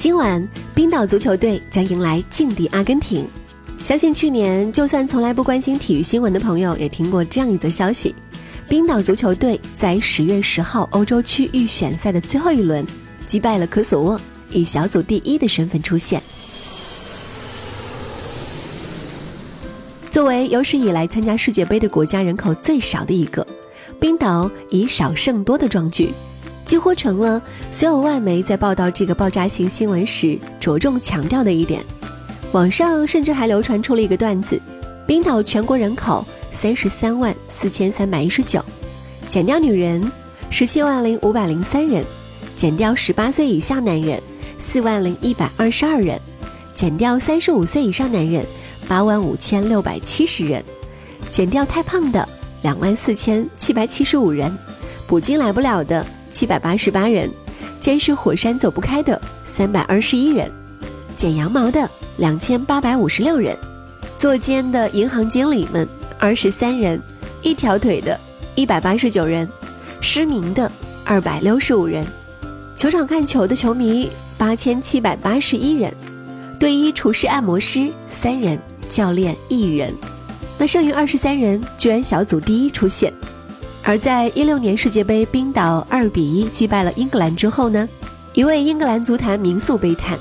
[0.00, 3.28] 今晚，冰岛足球队将迎来劲敌阿根廷。
[3.84, 8.14] 相信去年就算从来不关心体育新闻的朋友，也听过这样一则消息：
[8.66, 12.82] 冰岛足球队在十月十号欧洲区预选赛的最后一轮
[13.26, 14.18] 击败了科索沃，
[14.50, 16.22] 以小组第一的身份出现。
[20.10, 23.46] 作为有史以来参加世界杯的国家人口最少的一个，
[24.00, 26.10] 冰岛以少胜多的壮举。
[26.70, 31.84] 几乎成了所有外媒在报道这个爆炸性新闻时着重强调的一点。
[32.52, 34.56] 网上甚至还流传出了一个段子：
[35.04, 38.64] 冰岛全国人口三十三万四千三百一十九，
[39.28, 40.00] 减掉女人
[40.48, 42.04] 十七万零五百零三人，
[42.54, 44.22] 减掉十八岁以下男人
[44.56, 46.20] 四万零一百二十二人，
[46.72, 48.46] 减掉三十五岁以上男人
[48.86, 50.62] 八万五千六百七十人，
[51.30, 52.28] 减掉太胖的
[52.62, 54.56] 两万四千七百七十五人，
[55.08, 56.06] 补金来不了的。
[56.30, 57.30] 七百八十八人，
[57.78, 60.50] 监视火山走不开的三百二十一人，
[61.16, 63.56] 剪羊毛的两千八百五十六人，
[64.16, 65.86] 坐监的银行经理们
[66.18, 67.00] 二十三人，
[67.42, 68.18] 一条腿的
[68.54, 69.48] 一百八十九人，
[70.00, 70.70] 失明的
[71.04, 72.06] 二百六十五人，
[72.76, 75.92] 球场看球的球迷八千七百八十一人，
[76.58, 79.92] 队医、厨师、按摩师三人，教练一人，
[80.58, 83.12] 那剩余二十三人居然小组第一出现。
[83.90, 87.88] 而在一六年世界杯，冰岛二比一击败了英格兰之后呢，
[88.34, 90.16] 一位英格兰足坛名宿悲叹：“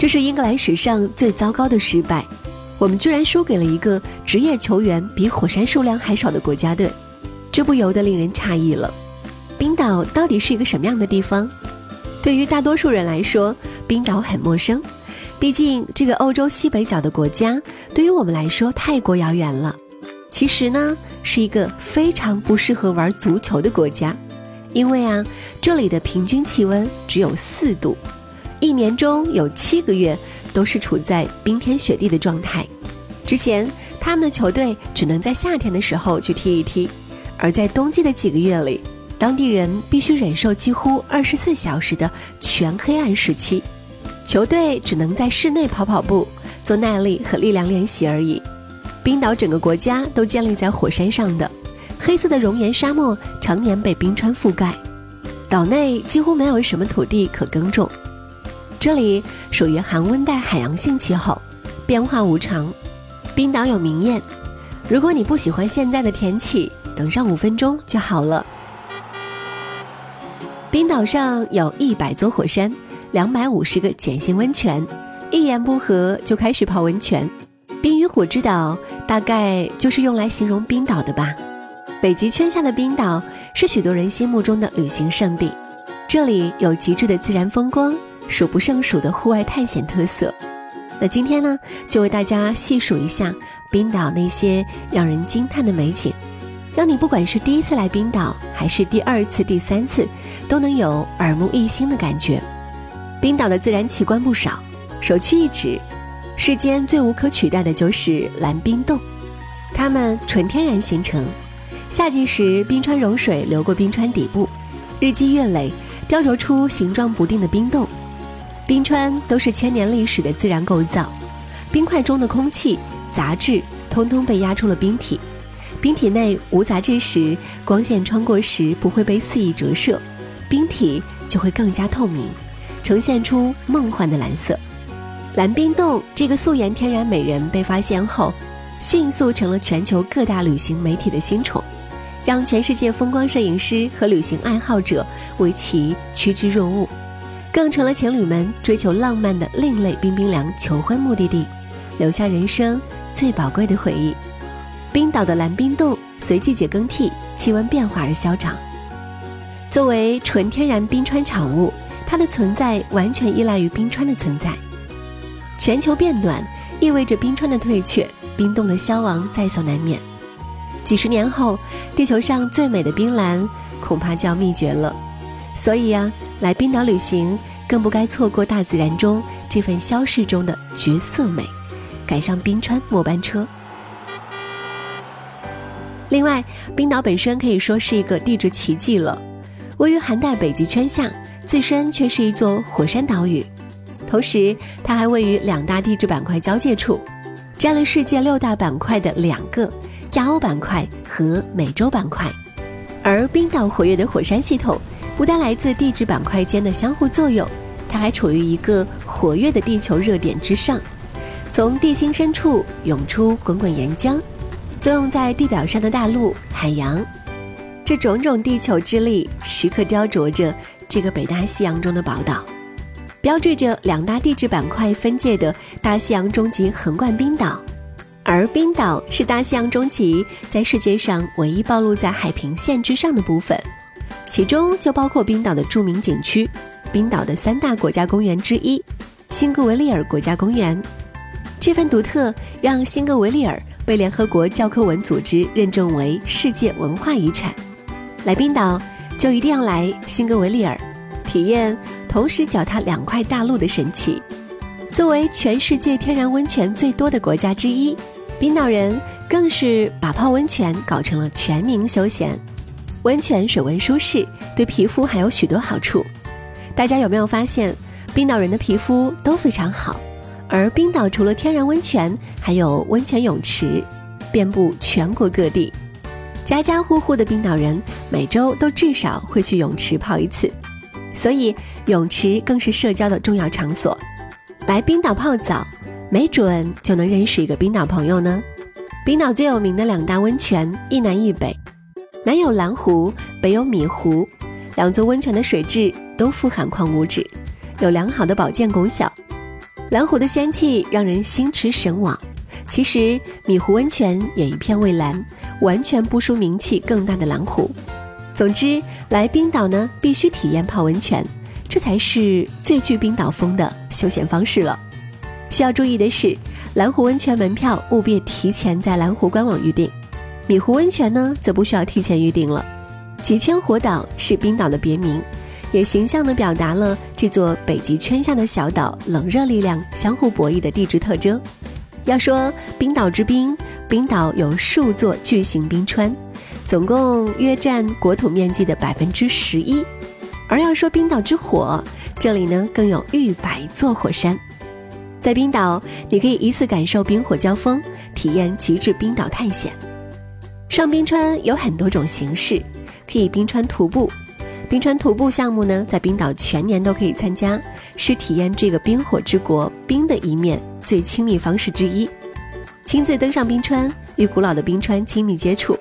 [0.00, 2.24] 这是英格兰史上最糟糕的失败，
[2.78, 6.90] 我们居然输给了一个职业球员比火山数量还少的国家队，
[7.52, 8.90] 这不由得令人诧异了。
[9.58, 11.46] 冰岛到底是一个什么样的地方？
[12.22, 13.54] 对于大多数人来说，
[13.86, 14.82] 冰岛很陌生，
[15.38, 17.60] 毕竟这个欧洲西北角的国家
[17.92, 19.76] 对于我们来说太过遥远了。
[20.30, 24.16] 其实呢。”是一个非常不适合玩足球的国家，
[24.72, 25.24] 因为啊，
[25.60, 27.96] 这里的平均气温只有四度，
[28.60, 30.16] 一年中有七个月
[30.52, 32.66] 都是处在冰天雪地的状态。
[33.24, 36.90] 之前他们的球队只能在夏天的时候去踢一踢，
[37.38, 38.80] 而在冬季的几个月里，
[39.18, 42.10] 当地人必须忍受几乎二十四小时的
[42.40, 43.62] 全黑暗时期，
[44.24, 46.26] 球队只能在室内跑跑步、
[46.64, 48.42] 做耐力和力量练习而已。
[49.02, 51.50] 冰岛整个国家都建立在火山上的，
[51.98, 54.72] 黑色的熔岩沙漠常年被冰川覆盖，
[55.48, 57.88] 岛内几乎没有什么土地可耕种。
[58.78, 61.40] 这里属于寒温带海洋性气候，
[61.86, 62.72] 变化无常。
[63.34, 64.20] 冰岛有名谚：
[64.88, 68.44] 如果你不喜欢现在的天气，等上五分钟就好了。
[70.70, 72.72] 冰岛上有一百座火山，
[73.10, 74.84] 两百五十个碱性温泉，
[75.30, 77.28] 一言不合就开始泡温泉。
[77.80, 78.78] 冰与火之岛。
[79.12, 81.34] 大概就是用来形容冰岛的吧。
[82.00, 85.52] 北极圈下的冰岛是许多人心目中的旅行胜地，
[86.08, 87.94] 这里有极致的自然风光，
[88.26, 90.32] 数不胜数的户外探险特色。
[90.98, 93.34] 那今天呢，就为大家细数一下
[93.70, 96.10] 冰岛那些让人惊叹的美景，
[96.74, 100.08] 让你不管是第一次来冰岛，还是第二次、第三次，
[100.48, 102.42] 都能有耳目一新的感觉。
[103.20, 104.58] 冰岛的自然奇观不少，
[105.02, 105.78] 首屈一指。
[106.34, 108.98] 世间最无可取代的就是蓝冰洞，
[109.74, 111.24] 它们纯天然形成，
[111.90, 114.48] 夏季时冰川融水流过冰川底部，
[115.00, 115.72] 日积月累
[116.06, 117.86] 雕琢出形状不定的冰洞。
[118.66, 121.12] 冰川都是千年历史的自然构造，
[121.72, 122.78] 冰块中的空气、
[123.12, 123.60] 杂质
[123.90, 125.18] 通通被压出了冰体，
[125.80, 130.00] 冰体内无杂质时，光线穿过时不会被肆意折射，
[130.48, 132.28] 冰体就会更加透明，
[132.84, 134.56] 呈现出梦幻的蓝色。
[135.34, 138.32] 蓝冰洞这个素颜天然美人被发现后，
[138.82, 141.62] 迅速成了全球各大旅行媒体的新宠，
[142.24, 145.06] 让全世界风光摄影师和旅行爱好者
[145.38, 146.88] 为其趋之若鹜。
[147.52, 151.46] 更成了情侣们追求浪漫的另类冰冰凉求婚目的地，
[151.98, 152.80] 留下人生
[153.14, 154.16] 最宝贵的回忆。
[154.92, 158.56] 冰岛的蓝冰洞随季节更替、气温变化而消长。
[159.70, 161.72] 作为纯天然冰川产物，
[162.04, 164.52] 它的存在完全依赖于冰川的存在。
[165.56, 166.44] 全球变暖
[166.82, 170.00] 意味着冰川的退却，冰冻的消亡在所难免。
[170.82, 171.56] 几十年后，
[171.94, 173.48] 地球上最美的冰蓝
[173.80, 174.92] 恐怕就要灭绝了。
[175.54, 177.38] 所以呀，来冰岛旅行
[177.68, 181.44] 更不该错过大自然中这份消逝中的绝色美，
[182.04, 183.46] 赶上冰川末班车。
[186.08, 186.44] 另外，
[186.74, 189.16] 冰岛本身可以说是一个地质奇迹了，
[189.76, 191.08] 位于寒带北极圈下，
[191.46, 193.46] 自身却是一座火山岛屿，
[194.12, 194.54] 同时
[194.84, 197.00] 它还位于两大地质板块交界处，
[197.56, 199.72] 占了世界六大板块的两个
[200.12, 202.30] 亚欧板块和美洲板块，
[203.02, 204.78] 而冰岛活跃的火山系统。
[205.16, 207.48] 不但来自地质板块间的相互作用，
[207.88, 210.78] 它还处于一个活跃的地球热点之上，
[211.50, 214.20] 从地心深处涌出滚滚岩浆，
[214.82, 217.02] 作用在地表上的大陆、海洋。
[217.82, 220.54] 这种种地球之力，时刻雕琢着
[220.86, 222.44] 这个北大西洋中的宝岛，
[223.22, 227.62] 标志着两大地质板块分界的大西洋中极横贯冰岛。
[228.24, 233.56] 而冰岛是大西洋中极在世界上唯一暴露在海平线之上的部分。
[234.26, 236.48] 其中就包括冰岛的著名景区，
[236.92, 238.82] 冰岛的三大国家公园之一——
[239.30, 240.80] 辛格维利尔国家公园。
[241.60, 247.54] 这份独特让辛格维利尔被联合国教科文组织认证为世界文化遗产。
[248.24, 248.80] 来冰岛
[249.16, 250.76] 就一定要来辛格维利尔，
[251.24, 251.76] 体验
[252.12, 254.22] 同时脚踏两块大陆的神奇。
[254.92, 257.96] 作为全世界天然温泉最多的国家之一，
[258.38, 262.38] 冰岛人更是把泡温泉搞成了全民休闲。
[263.04, 266.04] 温泉水温舒适，对皮肤还有许多好处。
[266.76, 267.74] 大家有没有发现，
[268.12, 269.98] 冰岛人的皮肤都非常好？
[270.48, 273.82] 而冰岛除了天然温泉，还有温泉泳池，
[274.30, 275.72] 遍布全国各地。
[276.44, 277.80] 家家户户的冰岛人
[278.10, 280.52] 每周都至少会去泳池泡一次，
[281.12, 281.54] 所以
[281.86, 283.98] 泳池更是社交的重要场所。
[284.66, 285.66] 来冰岛泡澡，
[286.10, 288.42] 没准就能认识一个冰岛朋友呢。
[289.04, 291.52] 冰岛最有名的两大温泉，一南一北。
[292.24, 294.28] 南有蓝湖，北有米湖，
[294.76, 297.28] 两座温泉的水质都富含矿物质，
[297.80, 299.12] 有良好的保健功效。
[299.90, 302.16] 蓝湖的仙气让人心驰神往，
[302.68, 305.22] 其实米湖温泉也一片蔚蓝，
[305.60, 307.68] 完全不输名气更大的蓝湖。
[308.34, 311.24] 总之，来冰岛呢，必须体验泡温泉，
[311.68, 314.78] 这才是最具冰岛风的休闲方式了。
[315.50, 316.36] 需要注意的是，
[316.74, 319.90] 蓝湖温泉门票务必提前在蓝湖官网预订。
[320.46, 322.64] 米湖温泉呢，则不需要提前预定了。
[323.22, 325.22] 极圈火岛是冰岛的别名，
[325.70, 331.40] 也形象地表达了这座北极圈下的小岛冷热力量相互博弈的地质特征。
[332.04, 333.56] 要说冰岛之冰，
[333.88, 336.12] 冰岛有数座巨型冰川，
[336.66, 339.84] 总共约占国土面积的百分之十一。
[340.48, 341.82] 而要说冰岛之火，
[342.18, 344.38] 这里呢更有逾百座火山。
[345.20, 347.80] 在冰岛，你可以一次感受冰火交锋，
[348.14, 349.72] 体验极致冰岛探险。
[350.68, 352.60] 上冰川有很多种形式，
[353.10, 354.10] 可以冰川徒步。
[354.68, 357.60] 冰川徒步项目呢，在冰岛全年都可以参加，
[357.96, 362.08] 是体验这个冰火之国冰的一面最亲密方式之一。
[362.84, 365.78] 亲自登上冰川，与古老的冰川亲密接触。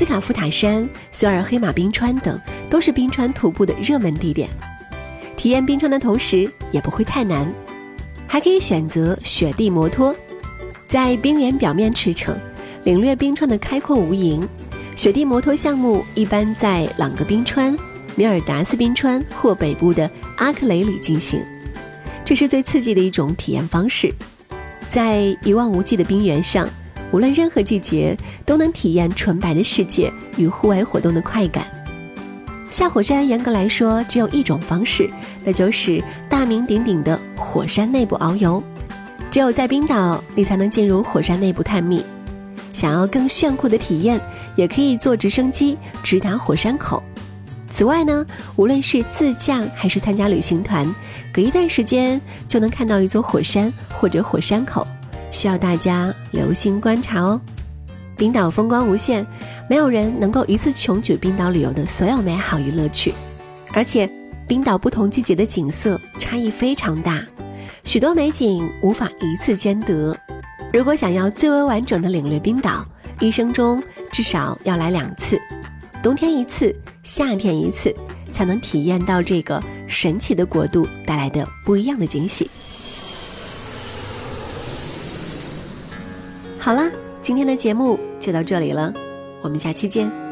[0.00, 2.40] 斯卡夫塔山、索尔黑马冰川等
[2.70, 4.48] 都是冰川徒步的热门地点。
[5.36, 7.46] 体验冰川的同时，也不会太难，
[8.26, 10.16] 还可以选择雪地摩托，
[10.88, 12.34] 在冰原表面驰骋。
[12.84, 14.42] 领略冰川的开阔无垠，
[14.96, 17.76] 雪地摩托项目一般在朗格冰川、
[18.16, 21.44] 米尔达斯冰川或北部的阿克雷里进行，
[22.24, 24.10] 这是最刺激的一种体验方式。
[24.88, 26.66] 在一望无际的冰原上，
[27.12, 31.64] 无论任何季节都能体验纯白的世界与户外活动的快感。
[32.70, 35.10] 下火山严格来说只有一种方式，
[35.44, 38.62] 那就是大名鼎鼎的火山内部遨游。
[39.30, 42.04] 只有在冰岛，你才能进入火山内部探秘。
[42.72, 44.20] 想要更炫酷的体验，
[44.54, 47.02] 也可以坐直升机直达火山口。
[47.68, 48.24] 此外呢，
[48.56, 50.92] 无论是自驾还是参加旅行团，
[51.32, 54.86] 隔一段时间就能看到一座火山或者火山口，
[55.30, 57.40] 需要大家留心观察哦。
[58.16, 59.26] 冰岛风光无限，
[59.68, 63.14] 没有人能够一次穷举冰岛旅游的所有美好与乐趣。
[63.72, 64.10] 而且，
[64.46, 67.24] 冰岛不同季节的景色差异非常大，
[67.84, 70.14] 许多美景无法一次兼得。
[70.72, 72.84] 如果想要最为完整的领略冰岛，
[73.20, 75.40] 一生中至少要来两次，
[76.02, 77.94] 冬天一次，夏天一次，
[78.32, 82.50] 才能体验到这个神奇的国度带来的不一样的惊喜。
[86.60, 88.92] 好了，今天的节目就到这里了，
[89.40, 90.29] 我们下期见。